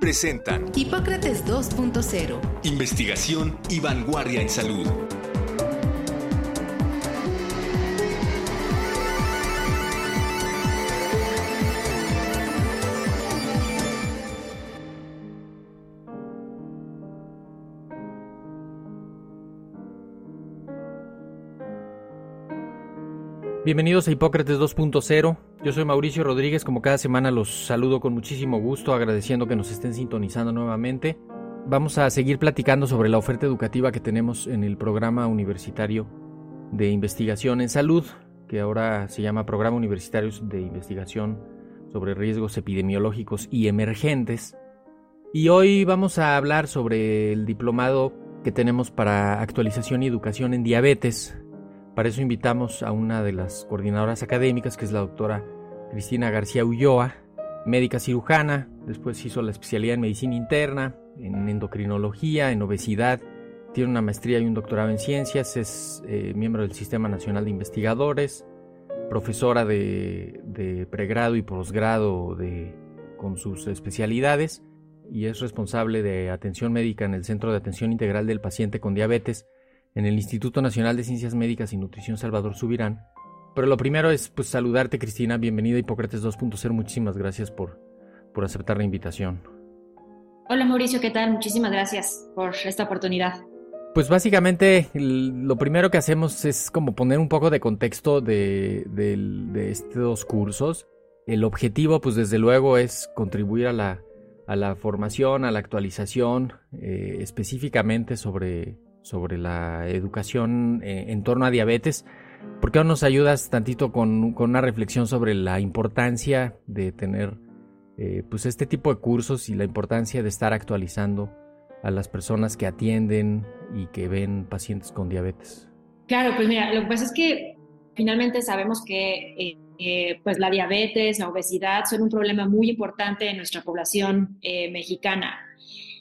[0.00, 2.40] presentan Hipócrates 2.0.
[2.64, 4.86] Investigación y vanguardia en salud.
[23.66, 25.36] Bienvenidos a Hipócrates 2.0.
[25.66, 29.72] Yo soy Mauricio Rodríguez, como cada semana los saludo con muchísimo gusto, agradeciendo que nos
[29.72, 31.18] estén sintonizando nuevamente.
[31.66, 36.06] Vamos a seguir platicando sobre la oferta educativa que tenemos en el programa universitario
[36.70, 38.04] de investigación en salud,
[38.46, 41.40] que ahora se llama Programa Universitario de Investigación
[41.92, 44.56] sobre Riesgos Epidemiológicos y Emergentes.
[45.34, 48.12] Y hoy vamos a hablar sobre el diplomado
[48.44, 51.36] que tenemos para actualización y educación en diabetes,
[51.96, 55.42] para eso invitamos a una de las coordinadoras académicas, que es la doctora
[55.90, 57.14] Cristina García Ulloa,
[57.64, 63.20] médica cirujana, después hizo la especialidad en medicina interna, en endocrinología, en obesidad,
[63.72, 67.50] tiene una maestría y un doctorado en ciencias, es eh, miembro del Sistema Nacional de
[67.50, 68.44] Investigadores,
[69.08, 72.36] profesora de, pregrado y posgrado
[73.18, 74.62] con sus especialidades
[75.10, 78.94] y es responsable de atención médica en el Centro de Atención Integral del Paciente con
[78.94, 79.46] Diabetes
[79.94, 83.00] en el Instituto Nacional de Ciencias Médicas y Nutrición Salvador Subirán.
[83.56, 87.80] Pero lo primero es pues saludarte Cristina, bienvenida a Hipócrates 2.0, muchísimas gracias por,
[88.34, 89.40] por aceptar la invitación.
[90.50, 91.32] Hola Mauricio, ¿qué tal?
[91.32, 93.42] Muchísimas gracias por esta oportunidad.
[93.94, 98.84] Pues básicamente lo primero que hacemos es como poner un poco de contexto de,
[99.70, 100.86] estos cursos.
[101.26, 104.02] El objetivo pues desde luego es contribuir a la,
[104.46, 108.76] a la formación, a la actualización, eh, específicamente sobre
[109.06, 112.04] sobre la educación eh, en torno a diabetes.
[112.60, 117.38] ¿Por qué no nos ayudas tantito con, una reflexión sobre la importancia de tener
[117.98, 121.30] eh, pues este tipo de cursos y la importancia de estar actualizando
[121.82, 125.68] a las personas que atienden y que ven pacientes con diabetes?
[126.08, 127.56] Claro, pues mira, lo que pasa es que
[127.94, 133.36] finalmente sabemos que eh, pues la diabetes, la obesidad son un problema muy importante en
[133.36, 135.38] nuestra población mexicana.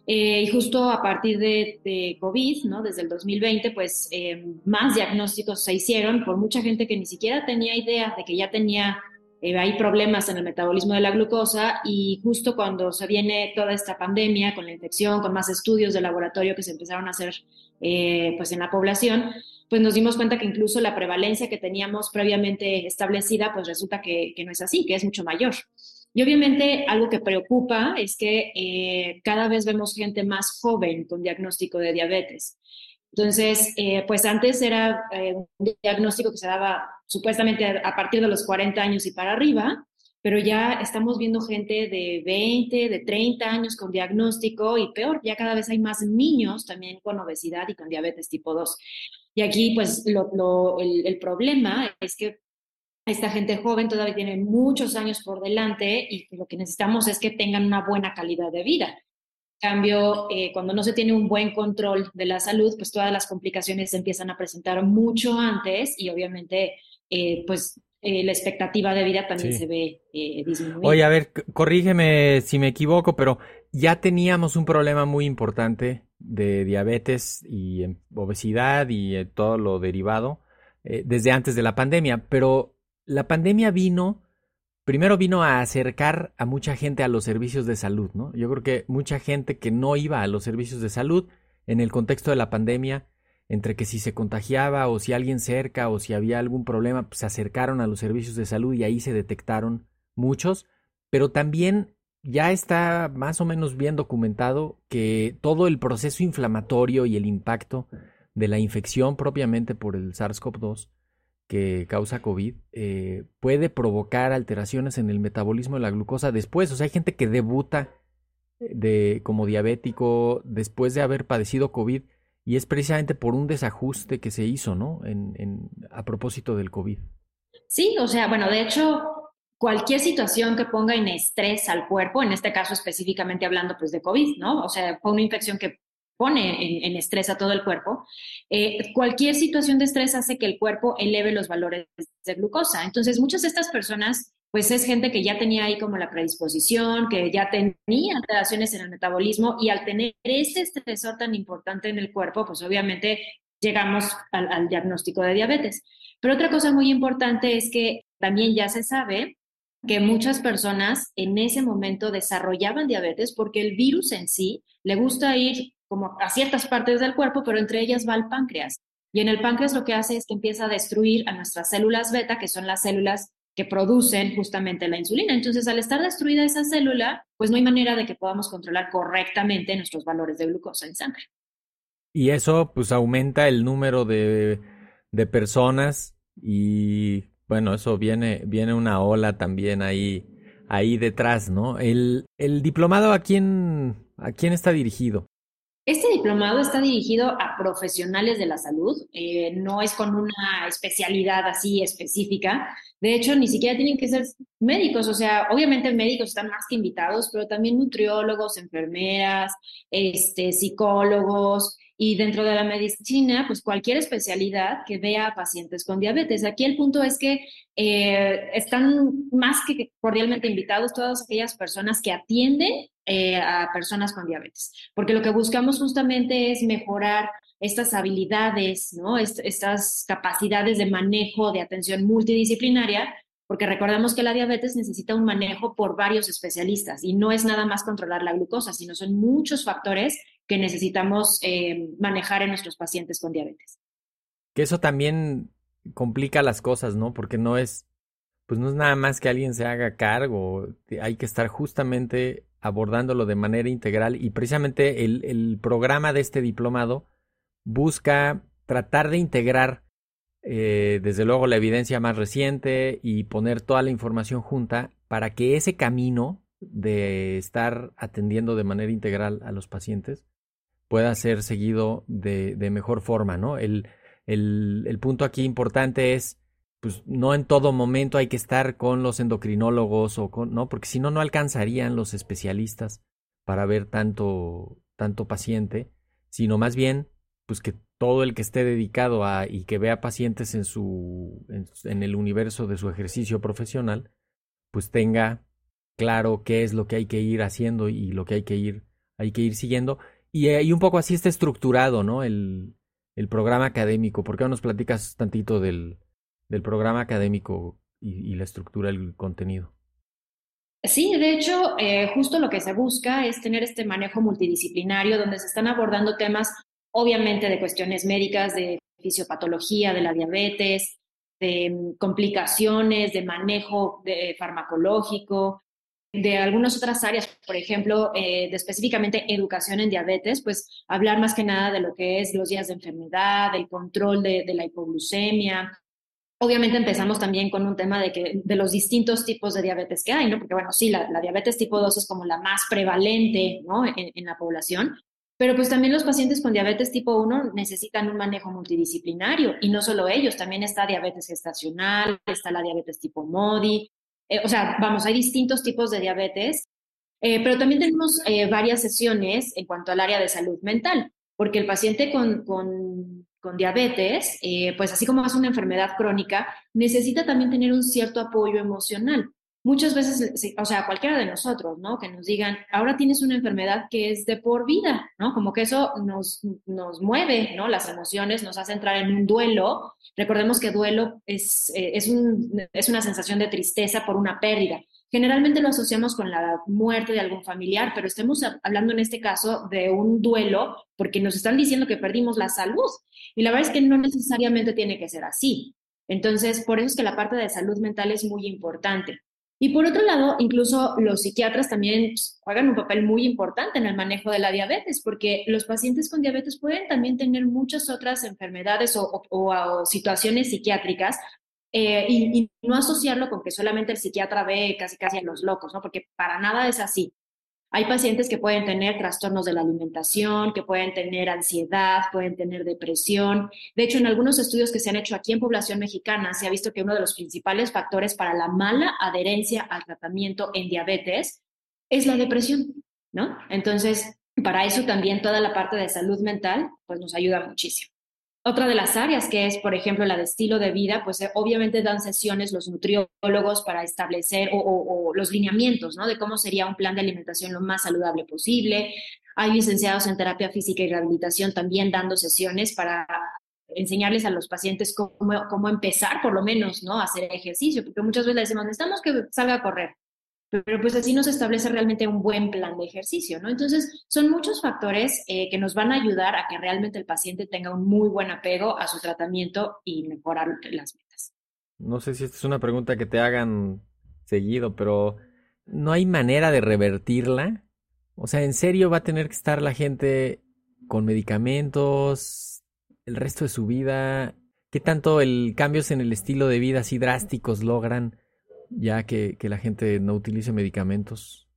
[0.07, 2.83] Eh, y justo a partir de, COVID, ¿no?
[2.83, 7.45] desde el 2020, pues eh, más diagnósticos se hicieron por mucha gente que ni siquiera
[7.45, 8.99] tenía idea de que ya tenía,
[9.41, 13.73] eh, hay problemas en el metabolismo de la glucosa y justo cuando se viene toda
[13.73, 17.43] esta pandemia con la infección, con más estudios de laboratorio que se empezaron a hacer
[17.77, 19.31] pues en la población,
[19.69, 24.33] pues nos dimos cuenta que incluso la prevalencia que teníamos previamente establecida, pues resulta que
[24.45, 25.53] no es así, que es mucho mayor.
[26.15, 31.21] Y obviamente algo que preocupa es que eh, cada vez vemos gente más joven con
[31.21, 32.57] diagnóstico de diabetes.
[33.11, 38.29] Entonces, eh, pues antes era eh, un diagnóstico que se daba supuestamente a partir de
[38.29, 39.85] los 40 años y para arriba,
[40.21, 45.35] pero ya estamos viendo gente de 20, de 30 años con diagnóstico y peor, ya
[45.35, 48.77] cada vez hay más niños también con obesidad y con diabetes tipo 2.
[49.35, 52.39] Y aquí, pues, el, problema es que
[53.05, 57.31] esta gente joven todavía tiene muchos años por delante y lo que necesitamos es que
[57.31, 58.97] tengan una buena calidad de vida.
[59.61, 63.11] En cambio, eh, cuando no se tiene un buen control de la salud, pues todas
[63.11, 66.73] las complicaciones se empiezan a presentar mucho antes y obviamente,
[67.09, 70.87] eh, pues eh, la expectativa de vida también se ve disminuida.
[70.87, 73.37] Oye, a ver, corrígeme si me equivoco, pero
[73.71, 80.41] ya teníamos un problema muy importante de diabetes y em, obesidad y todo lo derivado
[80.83, 82.74] desde antes de la pandemia, pero
[83.05, 84.21] la pandemia vino,
[84.83, 88.33] primero vino a acercar a mucha gente a los servicios de salud, ¿no?
[88.33, 91.27] Yo creo que mucha gente que no iba a los servicios de salud
[91.67, 93.07] en el contexto de la pandemia,
[93.47, 97.19] entre que si se contagiaba o si alguien cerca o si había algún problema, pues
[97.19, 100.65] se acercaron a los servicios de salud y ahí se detectaron muchos,
[101.09, 107.17] pero también ya está más o menos bien documentado que todo el proceso inflamatorio y
[107.17, 107.87] el impacto
[108.33, 110.89] de la infección propiamente por el SARS-CoV-2
[111.47, 116.71] que causa COVID eh, puede provocar alteraciones en el metabolismo de la glucosa después.
[116.71, 117.91] O sea, hay gente que debuta
[118.59, 122.03] eh, de, como diabético después de haber padecido COVID
[122.45, 125.01] y es precisamente por un desajuste que se hizo, ¿no?
[125.03, 126.99] En, a propósito del COVID.
[127.67, 129.03] Sí, o sea, bueno, de hecho,
[129.57, 134.01] cualquier situación que ponga en estrés al cuerpo, en este caso específicamente hablando pues de
[134.01, 134.63] COVID, ¿no?
[134.63, 135.79] O sea, fue una infección que
[136.17, 138.05] pone en, estrés a todo el cuerpo,
[138.49, 141.87] eh, cualquier situación de estrés hace que el cuerpo eleve los valores
[142.25, 142.83] de glucosa.
[142.83, 147.09] Entonces, muchas de estas personas, pues es gente que ya tenía ahí como la predisposición,
[147.09, 151.99] que ya tenía alteraciones en el metabolismo y al tener ese estresor tan importante en
[151.99, 153.19] el cuerpo, pues obviamente
[153.59, 155.83] llegamos al, al diagnóstico de diabetes.
[156.21, 159.37] Pero otra cosa muy importante es que también ya se sabe
[159.85, 165.37] que muchas personas en ese momento desarrollaban diabetes porque el virus en sí le gusta
[165.37, 168.81] ir como a ciertas partes del cuerpo, pero entre ellas va el páncreas.
[169.13, 172.11] Y en el páncreas lo que hace es que empieza a destruir a nuestras células
[172.11, 175.33] beta, que son las células que producen justamente la insulina.
[175.33, 179.73] Entonces, al estar destruida esa célula, pues no hay manera de que podamos controlar correctamente
[179.77, 181.23] nuestros valores de glucosa en sangre.
[182.13, 184.59] Y eso pues aumenta el número de,
[185.13, 190.27] de personas y bueno, eso viene, viene una ola también ahí,
[190.67, 191.79] ahí detrás, ¿no?
[191.79, 195.27] El, el diplomado a quién, a quién está dirigido.
[195.85, 201.47] Este diplomado está dirigido a profesionales de la salud, eh, no es con una especialidad
[201.47, 202.75] así específica.
[202.99, 204.25] De hecho, ni siquiera tienen que ser
[204.59, 209.53] médicos, o sea, obviamente médicos están más que invitados, pero también nutriólogos, enfermeras,
[209.91, 215.99] este, psicólogos, y dentro de la medicina, pues cualquier especialidad que vea a pacientes con
[215.99, 216.43] diabetes.
[216.43, 222.11] Aquí el punto es que eh, están más que cordialmente invitados todas aquellas personas que
[222.11, 227.29] atienden eh, a personas con diabetes, porque lo que buscamos justamente es mejorar
[227.59, 229.17] estas habilidades, ¿no?
[229.17, 233.13] estas capacidades de manejo, de atención multidisciplinaria,
[233.47, 237.65] porque recordamos que la diabetes necesita un manejo por varios especialistas y no es nada
[237.65, 243.19] más controlar la glucosa, sino son muchos factores que necesitamos eh, manejar en nuestros pacientes
[243.19, 243.79] con diabetes.
[244.53, 245.49] Que eso también
[245.93, 247.13] complica las cosas, ¿no?
[247.13, 247.85] Porque no es,
[248.47, 250.67] pues no es nada más que alguien se haga cargo,
[250.99, 256.41] hay que estar justamente abordándolo de manera integral y precisamente el, el programa de este
[256.41, 257.05] diplomado
[257.63, 259.83] busca tratar de integrar
[260.41, 265.55] eh, desde luego la evidencia más reciente y poner toda la información junta para que
[265.55, 270.25] ese camino de estar atendiendo de manera integral a los pacientes
[270.87, 273.59] pueda ser seguido de, de mejor forma, ¿no?
[273.59, 273.89] El,
[274.25, 276.39] el, el, punto aquí importante es,
[276.85, 280.69] pues no en todo momento hay que estar con los endocrinólogos o con, ¿no?
[280.69, 283.03] Porque si no, no alcanzarían los especialistas
[283.43, 285.89] para ver tanto, tanto paciente,
[286.29, 287.09] sino más bien,
[287.47, 292.03] pues que todo el que esté dedicado a y que vea pacientes en su en,
[292.03, 294.11] el universo de su ejercicio profesional,
[294.69, 295.43] pues tenga
[295.97, 298.85] claro qué es lo que hay que ir haciendo y lo que hay que ir
[299.17, 299.97] hay que ir siguiendo
[300.33, 302.21] eh, y, un poco así está estructurado, ¿no?
[302.21, 302.75] El,
[303.15, 304.23] el programa académico.
[304.23, 305.97] ¿Por qué no nos platicas tantito del,
[306.49, 309.73] del programa académico y, la estructura del contenido?
[310.83, 315.39] Sí, de hecho, eh, justo lo que se busca es tener este manejo multidisciplinario donde
[315.39, 316.53] se están abordando temas,
[316.91, 320.99] obviamente, de cuestiones médicas, de fisiopatología, de la diabetes,
[321.39, 325.63] de mm, complicaciones, de manejo de farmacológico,
[326.13, 331.33] de algunas otras áreas, por ejemplo, eh, de específicamente educación en diabetes, pues hablar más
[331.33, 334.65] que nada de lo que es los días de enfermedad, el control de, de la
[334.65, 335.77] hipoglucemia.
[336.39, 340.11] Obviamente empezamos también con un tema de, que, de los distintos tipos de diabetes que
[340.11, 340.37] hay, ¿no?
[340.39, 343.85] Porque bueno, sí, la, diabetes tipo 2 es como la más prevalente, ¿no?
[343.85, 344.95] En, en la población,
[345.37, 349.81] pero pues también los pacientes con diabetes tipo 1 necesitan un manejo multidisciplinario y no
[349.81, 353.91] solo ellos, también está diabetes gestacional, está la diabetes tipo MODI,
[354.29, 356.67] eh, o sea, vamos, hay distintos tipos de diabetes,
[357.21, 361.59] eh, pero también tenemos eh, varias sesiones en cuanto al área de salud mental, porque
[361.59, 364.39] el paciente con, con diabetes,
[364.75, 369.29] pues así como es una enfermedad crónica, necesita también tener un cierto apoyo emocional
[369.65, 371.97] muchas veces, o sea, cualquiera de nosotros, ¿no?
[371.97, 375.33] Que nos digan, ahora tienes una enfermedad que es de por vida, ¿no?
[375.33, 377.67] Como que eso nos, nos mueve, ¿no?
[377.67, 379.95] Las emociones nos hace entrar en un duelo.
[380.15, 384.79] Recordemos que duelo es, eh, es, un, es una sensación de tristeza por una pérdida.
[385.15, 389.65] Generalmente lo asociamos con la muerte de algún familiar, pero estamos hablando en este caso
[389.71, 392.91] de un duelo porque nos están diciendo que perdimos la salud.
[393.33, 395.73] Y la verdad es que no necesariamente tiene que ser así.
[396.09, 399.21] Entonces, por eso es que la parte de salud mental es muy importante.
[399.57, 403.95] Y por otro lado, incluso los psiquiatras también juegan un papel muy importante en el
[403.95, 408.97] manejo de la diabetes, porque los pacientes con diabetes pueden también tener muchas otras enfermedades
[408.97, 411.17] o, situaciones psiquiátricas
[411.77, 415.43] eh, y, y, no asociarlo con que solamente el psiquiatra ve casi casi a los
[415.43, 415.81] locos, ¿no?
[415.81, 417.13] Porque para nada es así.
[417.69, 422.63] Hay pacientes que pueden tener trastornos de la alimentación, que pueden tener ansiedad, pueden tener
[422.63, 423.49] depresión.
[423.75, 426.49] De hecho, en algunos estudios que se han hecho aquí en población mexicana, se ha
[426.49, 431.41] visto que uno de los principales factores para la mala adherencia al tratamiento en diabetes
[431.89, 432.73] es la depresión,
[433.11, 433.37] ¿no?
[433.49, 437.94] Entonces, para eso también toda la parte de salud mental, pues nos ayuda muchísimo.
[438.47, 441.31] Otra de las áreas que es, por ejemplo, la de estilo de vida, pues eh,
[441.33, 446.05] obviamente dan sesiones los nutriólogos para establecer o, los lineamientos, ¿no?
[446.05, 448.93] De cómo sería un plan de alimentación lo más saludable posible.
[449.35, 453.07] Hay licenciados en terapia física y rehabilitación también dando sesiones para
[453.67, 456.99] enseñarles a los pacientes cómo, cómo empezar, por lo menos, ¿no?
[456.99, 459.95] A hacer ejercicio, porque muchas veces decimos, necesitamos que salga a correr
[460.49, 463.49] pero pues así nos establece realmente un buen plan de ejercicio, ¿no?
[463.49, 467.47] Entonces, son muchos factores eh, que nos van a ayudar a que realmente el paciente
[467.47, 471.33] tenga un muy buen apego a su tratamiento y mejorar las metas.
[471.77, 473.81] No sé si esta es una pregunta que te hagan
[474.25, 475.17] seguido, pero
[475.65, 477.65] ¿no hay manera de revertirla?
[478.15, 480.41] O sea, ¿en serio va a tener que estar la gente
[480.87, 482.63] con medicamentos
[483.05, 484.35] el resto de su vida?
[484.69, 488.17] ¿Qué tanto el cambios en el estilo de vida así drásticos logran
[488.69, 491.47] ya que, la gente no utilice medicamentos?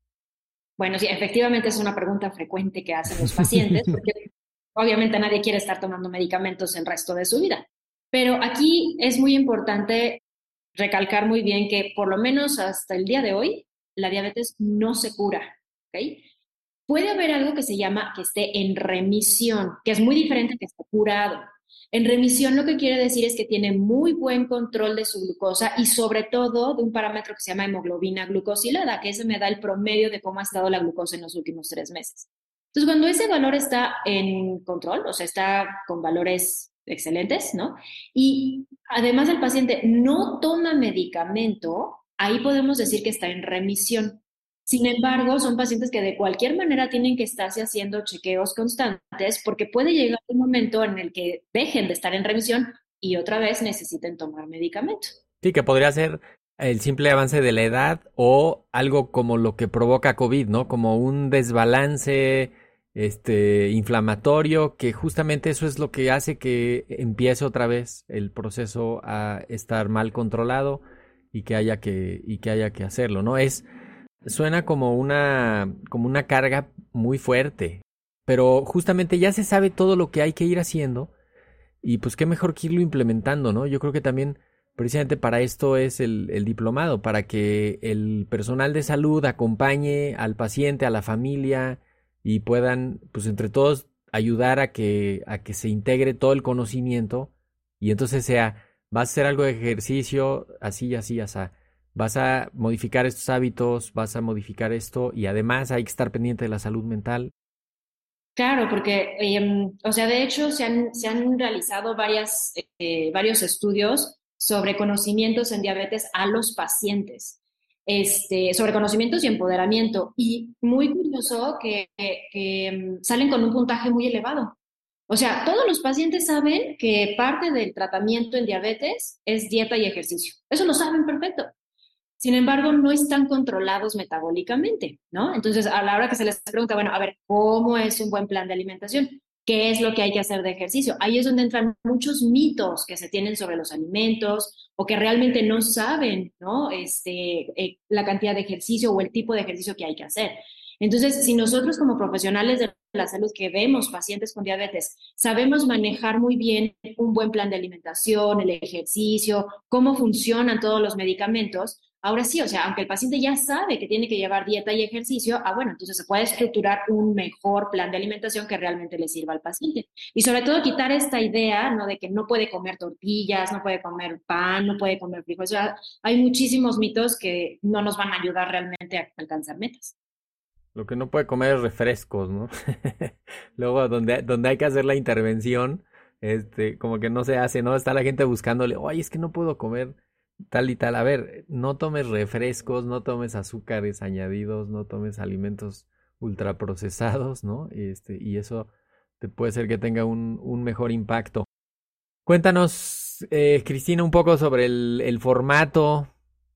[0.77, 4.31] Bueno, sí, efectivamente es una pregunta frecuente que hacen los pacientes, porque
[4.75, 7.67] obviamente nadie quiere estar tomando medicamentos el resto de su vida.
[8.11, 10.23] Pero aquí es muy importante
[10.75, 14.95] recalcar muy bien que por lo menos hasta el día de hoy, la diabetes no
[14.95, 15.57] se cura.
[15.89, 16.23] ¿okay?
[16.87, 20.67] Puede haber algo que se llama que esté en remisión, que es muy diferente que
[20.67, 21.41] esté curado.
[21.91, 25.73] En remisión lo que quiere decir es que tiene muy buen control de su glucosa
[25.79, 29.49] y sobre todo de un parámetro que se llama hemoglobina glucosilada, que ese me da
[29.49, 32.29] el promedio de cómo ha estado la glucosa en los últimos tres meses.
[32.69, 37.77] Entonces, cuando ese valor está en control, o sea, está con valores excelentes, ¿no?
[38.13, 44.23] Y además el paciente no toma medicamento, ahí podemos decir que está en remisión.
[44.69, 49.65] Sin embargo, son pacientes que de cualquier manera tienen que estarse haciendo chequeos constantes porque
[49.65, 53.63] puede llegar un momento en el que dejen de estar en remisión y otra vez
[53.63, 55.09] necesiten tomar medicamento.
[55.43, 56.21] Sí, que podría ser
[56.59, 60.69] el simple avance de la edad o algo como lo que provoca COVID, ¿no?
[60.69, 62.53] Como un desbalance
[62.93, 69.01] este inflamatorio que justamente eso es lo que hace que empiece otra vez el proceso
[69.03, 70.83] a estar mal controlado
[71.33, 73.39] y que haya que y que haya que hacerlo, ¿no?
[73.39, 73.65] Es
[74.29, 77.83] Suena como una, como una carga muy fuerte,
[78.25, 81.11] pero justamente ya se sabe todo lo que hay que ir haciendo
[81.83, 83.67] y pues qué mejor que irlo implementando, ¿no?
[83.67, 84.39] Yo creo que también
[84.77, 90.37] precisamente para esto es el, el diplomado, para que el personal de salud acompañe al
[90.37, 91.81] paciente, a la familia
[92.23, 97.33] y puedan, pues entre todos, ayudar a que, a que se integre todo el conocimiento
[97.81, 101.41] y entonces sea, va a hacer algo de ejercicio, así, así, así
[101.99, 106.45] vas a modificar estos hábitos, vas a modificar esto y además hay que estar pendiente
[106.45, 107.33] de la salud mental.
[108.35, 113.43] Claro, porque, em, o sea, de hecho se han, se han realizado varias, eh, varios
[113.43, 117.43] estudios sobre conocimientos en diabetes a los pacientes,
[117.85, 120.15] este, sobre conocimientos y empoderamiento.
[120.17, 124.57] Y muy curioso que, que em, salen con un puntaje muy elevado.
[125.09, 129.87] O sea, todos los pacientes saben que parte del tratamiento en diabetes es dieta y
[129.87, 130.35] ejercicio.
[130.49, 131.45] Eso lo saben perfecto.
[132.19, 135.35] Sin embargo, no están controlados metabólicamente, ¿no?
[135.35, 138.27] Entonces, a la hora que se les pregunta, bueno, a ver, ¿cómo es un buen
[138.27, 139.09] plan de alimentación?
[139.47, 140.97] ¿Qué es lo que hay que hacer de ejercicio?
[141.01, 145.43] Ahí es donde entran muchos mitos que se tienen sobre los alimentos o que realmente
[145.45, 146.71] no saben, ¿no?
[146.71, 150.33] Este, eh, la cantidad de ejercicio o el tipo de ejercicio que hay que hacer.
[150.81, 156.21] Entonces, si nosotros como profesionales de la salud que vemos pacientes con diabetes, sabemos manejar
[156.21, 162.23] muy bien un buen plan de alimentación, el ejercicio, cómo funcionan todos los medicamentos, Ahora
[162.23, 165.41] sí, o sea, aunque el paciente ya sabe que tiene que llevar dieta y ejercicio,
[165.45, 169.33] ah, bueno, entonces se puede estructurar un mejor plan de alimentación que realmente le sirva
[169.33, 169.89] al paciente.
[170.15, 171.87] Y sobre todo quitar esta idea, ¿no?
[171.87, 175.51] De que no puede comer tortillas, no puede comer pan, no puede comer frijoles.
[175.51, 179.97] O sea, hay muchísimos mitos que no nos van a ayudar realmente a alcanzar metas.
[180.75, 182.49] Lo que no puede comer es refrescos, ¿no?
[183.57, 185.83] Luego, donde, donde hay que hacer la intervención,
[186.21, 187.75] este, como que no se hace, ¿no?
[187.75, 189.97] Está la gente buscándole, oye, es que no puedo comer
[190.51, 190.95] tal y tal.
[190.95, 195.87] A ver, no tomes refrescos, no tomes azúcares añadidos, no tomes alimentos
[196.21, 197.69] ultraprocesados, ¿no?
[197.71, 198.69] Este, y eso
[199.19, 201.45] te puede ser que tenga un, un mejor impacto.
[202.25, 206.09] Cuéntanos, eh, Cristina, un poco sobre el, el, formato,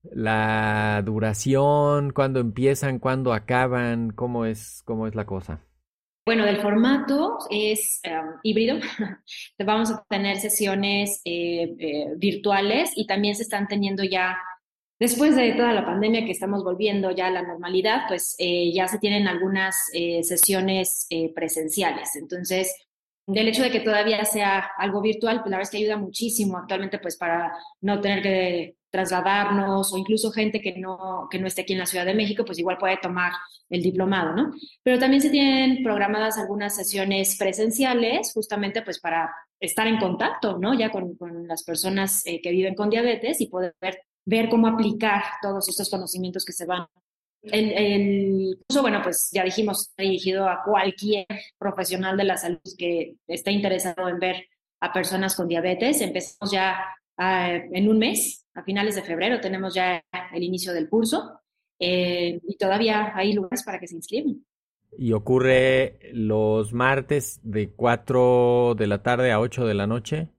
[0.03, 5.61] la duración, cuándo empiezan, cuándo acaban, cómo es, cómo es la cosa.
[6.25, 8.79] Bueno, del formato es um, híbrido.
[9.59, 14.37] Vamos a tener sesiones eh, eh, virtuales y también se están teniendo ya,
[14.99, 18.87] después de toda la pandemia que estamos volviendo ya a la normalidad, pues eh, ya
[18.87, 19.75] se tienen algunas
[20.21, 22.15] sesiones presenciales.
[22.15, 22.73] Entonces,
[23.27, 26.57] del hecho de que todavía sea algo virtual, pues la verdad es que ayuda muchísimo
[26.57, 27.51] actualmente pues para
[27.81, 31.87] no tener que trasladarnos o incluso gente que no, que no esté aquí en la
[31.87, 33.31] Ciudad de México, pues igual puede tomar
[33.71, 34.53] el diplomado, ¿no?
[34.83, 40.75] Pero también se tienen programadas algunas sesiones presenciales justamente pues para estar en contacto, ¿no?
[40.75, 45.23] Ya con, con las personas eh, que viven con diabetes y poder ver, cómo aplicar
[45.41, 46.85] todos estos conocimientos que se van
[47.41, 51.25] el, el, curso, bueno, pues ya dijimos, dirigido a cualquier
[51.57, 54.45] profesional de la salud que esté interesado en ver
[54.81, 55.99] a personas con diabetes.
[55.99, 56.77] Empezamos ya
[57.17, 60.03] uh, en un mes, a finales de febrero, tenemos ya
[60.33, 61.41] el inicio del curso
[61.79, 64.45] eh, y todavía hay lugares para que se inscriban.
[64.97, 70.29] Y ocurre los martes de 4 de la tarde a 8 de la noche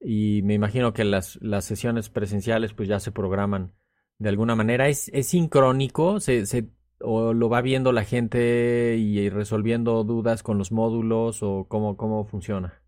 [0.00, 3.74] y me imagino que las, las sesiones presenciales pues ya se programan
[4.18, 4.88] de alguna manera.
[4.88, 6.20] ¿Es, es sincrónico?
[6.20, 6.70] ¿Se, se,
[7.00, 12.24] ¿O lo va viendo la gente y resolviendo dudas con los módulos o cómo, cómo
[12.24, 12.82] funciona?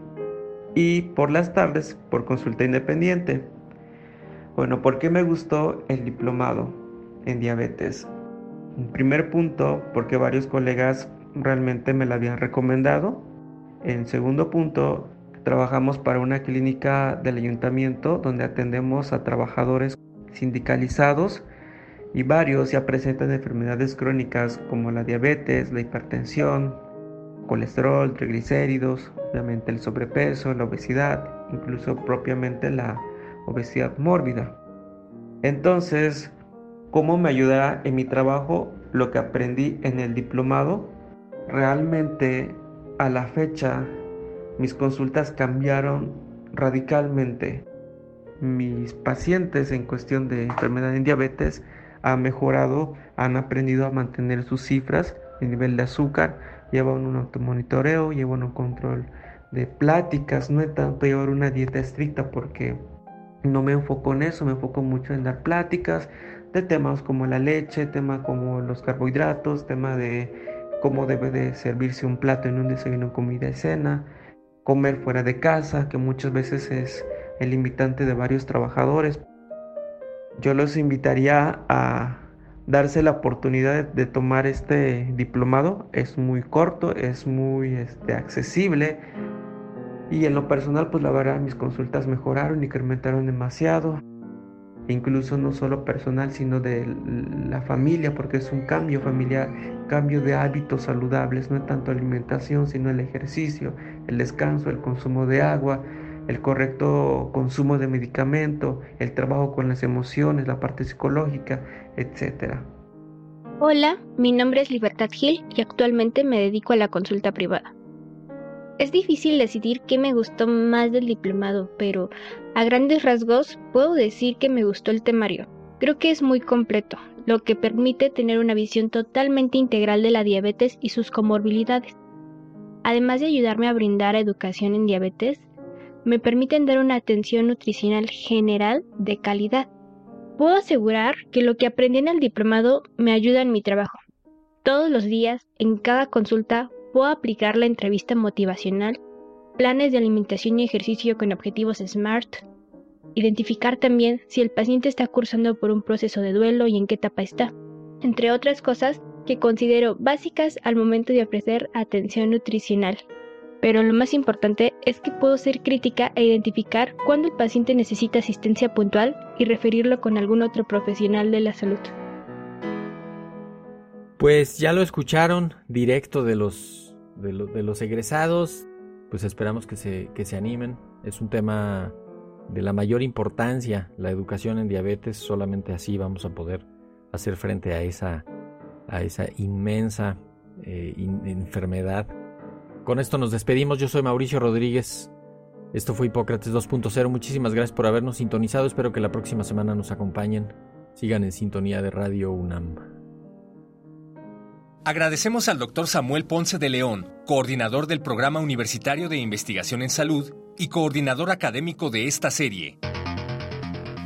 [0.75, 3.43] y por las tardes por consulta independiente.
[4.57, 6.73] Bueno, ¿por qué me gustó el diplomado
[7.25, 8.07] en diabetes?
[8.77, 13.21] En primer punto, porque varios colegas realmente me lo habían recomendado.
[13.83, 15.09] En segundo punto,
[15.43, 19.97] trabajamos para una clínica del ayuntamiento donde atendemos a trabajadores
[20.33, 21.43] sindicalizados
[22.15, 26.73] y varios ya presentan enfermedades crónicas como la diabetes, la hipertensión,
[27.45, 32.97] colesterol, triglicéridos, obviamente el sobrepeso, la obesidad, incluso propiamente la
[33.47, 34.57] obesidad mórbida.
[35.41, 36.31] Entonces,
[36.89, 40.89] ¿cómo me ayuda en mi trabajo lo que aprendí en el diplomado?
[41.49, 42.55] Realmente
[42.97, 43.85] a la fecha
[44.57, 46.13] mis consultas cambiaron
[46.53, 47.65] radicalmente.
[48.39, 51.61] Mis pacientes en cuestión de enfermedad en diabetes
[52.05, 56.37] ha mejorado, han aprendido a mantener sus cifras, el nivel de azúcar,
[56.71, 59.07] llevan un automonitoreo, llevan un control
[59.51, 62.77] de pláticas, no es tanto llevar una dieta estricta porque
[63.43, 66.07] no me enfoco en eso, me enfoco mucho en dar pláticas
[66.53, 70.31] de temas como la leche, temas como los carbohidratos, tema de
[70.83, 74.05] cómo debe de servirse un plato en un desayuno, comida y cena,
[74.63, 77.03] comer fuera de casa, que muchas veces es
[77.39, 79.19] el limitante de varios trabajadores
[80.41, 82.17] yo los invitaría a
[82.67, 85.89] darse la oportunidad de, tomar este diplomado.
[85.93, 88.99] Es muy corto, es muy este, accesible.
[90.11, 93.99] Y en lo personal, pues la verdad, mis consultas mejoraron, incrementaron demasiado.
[94.87, 96.85] Incluso no solo personal, sino de
[97.49, 99.49] la familia, porque es un cambio familiar,
[99.87, 103.73] cambio de hábitos saludables, no tanto alimentación, sino el ejercicio,
[104.05, 105.81] el descanso, el consumo de agua,
[106.27, 111.63] el correcto consumo de medicamento, el trabajo con las emociones, la parte psicológica,
[111.97, 112.55] etc.
[113.59, 117.73] Hola, mi nombre es Libertad Gil y actualmente me dedico a la consulta privada.
[118.77, 122.09] Es difícil decidir qué me gustó más del diplomado, pero
[122.55, 125.47] a grandes rasgos puedo decir que me gustó el temario.
[125.79, 130.23] Creo que es muy completo, lo que permite tener una visión totalmente integral de la
[130.25, 131.95] diabetes y sus comorbilidades.
[132.83, 135.39] Además de ayudarme a brindar educación en diabetes,
[136.05, 139.67] me permiten dar una atención nutricional general de calidad.
[140.37, 143.97] Puedo asegurar que lo que aprendí en el diplomado me ayuda en mi trabajo.
[144.63, 148.99] Todos los días, en cada consulta, puedo aplicar la entrevista motivacional,
[149.57, 152.37] planes de alimentación y ejercicio con objetivos SMART,
[153.15, 156.95] identificar también si el paciente está cursando por un proceso de duelo y en qué
[156.95, 157.53] etapa está,
[158.01, 162.97] entre otras cosas que considero básicas al momento de ofrecer atención nutricional
[163.61, 168.19] pero lo más importante es que puedo ser crítica e identificar cuándo el paciente necesita
[168.19, 171.79] asistencia puntual y referirlo con algún otro profesional de la salud.
[174.17, 178.65] Pues ya lo escucharon directo de los, de, los egresados,
[179.09, 180.77] pues esperamos que se, que se animen.
[181.03, 181.93] Es un tema
[182.49, 186.65] de la mayor importancia, la educación en diabetes, solamente así vamos a poder
[187.11, 188.25] hacer frente a esa,
[188.87, 190.17] a esa inmensa
[190.63, 190.93] eh,
[191.25, 192.07] enfermedad
[192.85, 193.79] con esto nos despedimos.
[193.79, 195.09] Yo soy Mauricio Rodríguez.
[195.73, 197.09] Esto fue Hipócrates 2.0.
[197.09, 198.65] Muchísimas gracias por habernos sintonizado.
[198.65, 200.53] Espero que la próxima semana nos acompañen.
[200.93, 202.75] Sigan en sintonía de Radio UNAM.
[204.85, 210.31] Agradecemos al doctor Samuel Ponce de León, coordinador del Programa Universitario de Investigación en Salud
[210.57, 212.77] y coordinador académico de esta serie.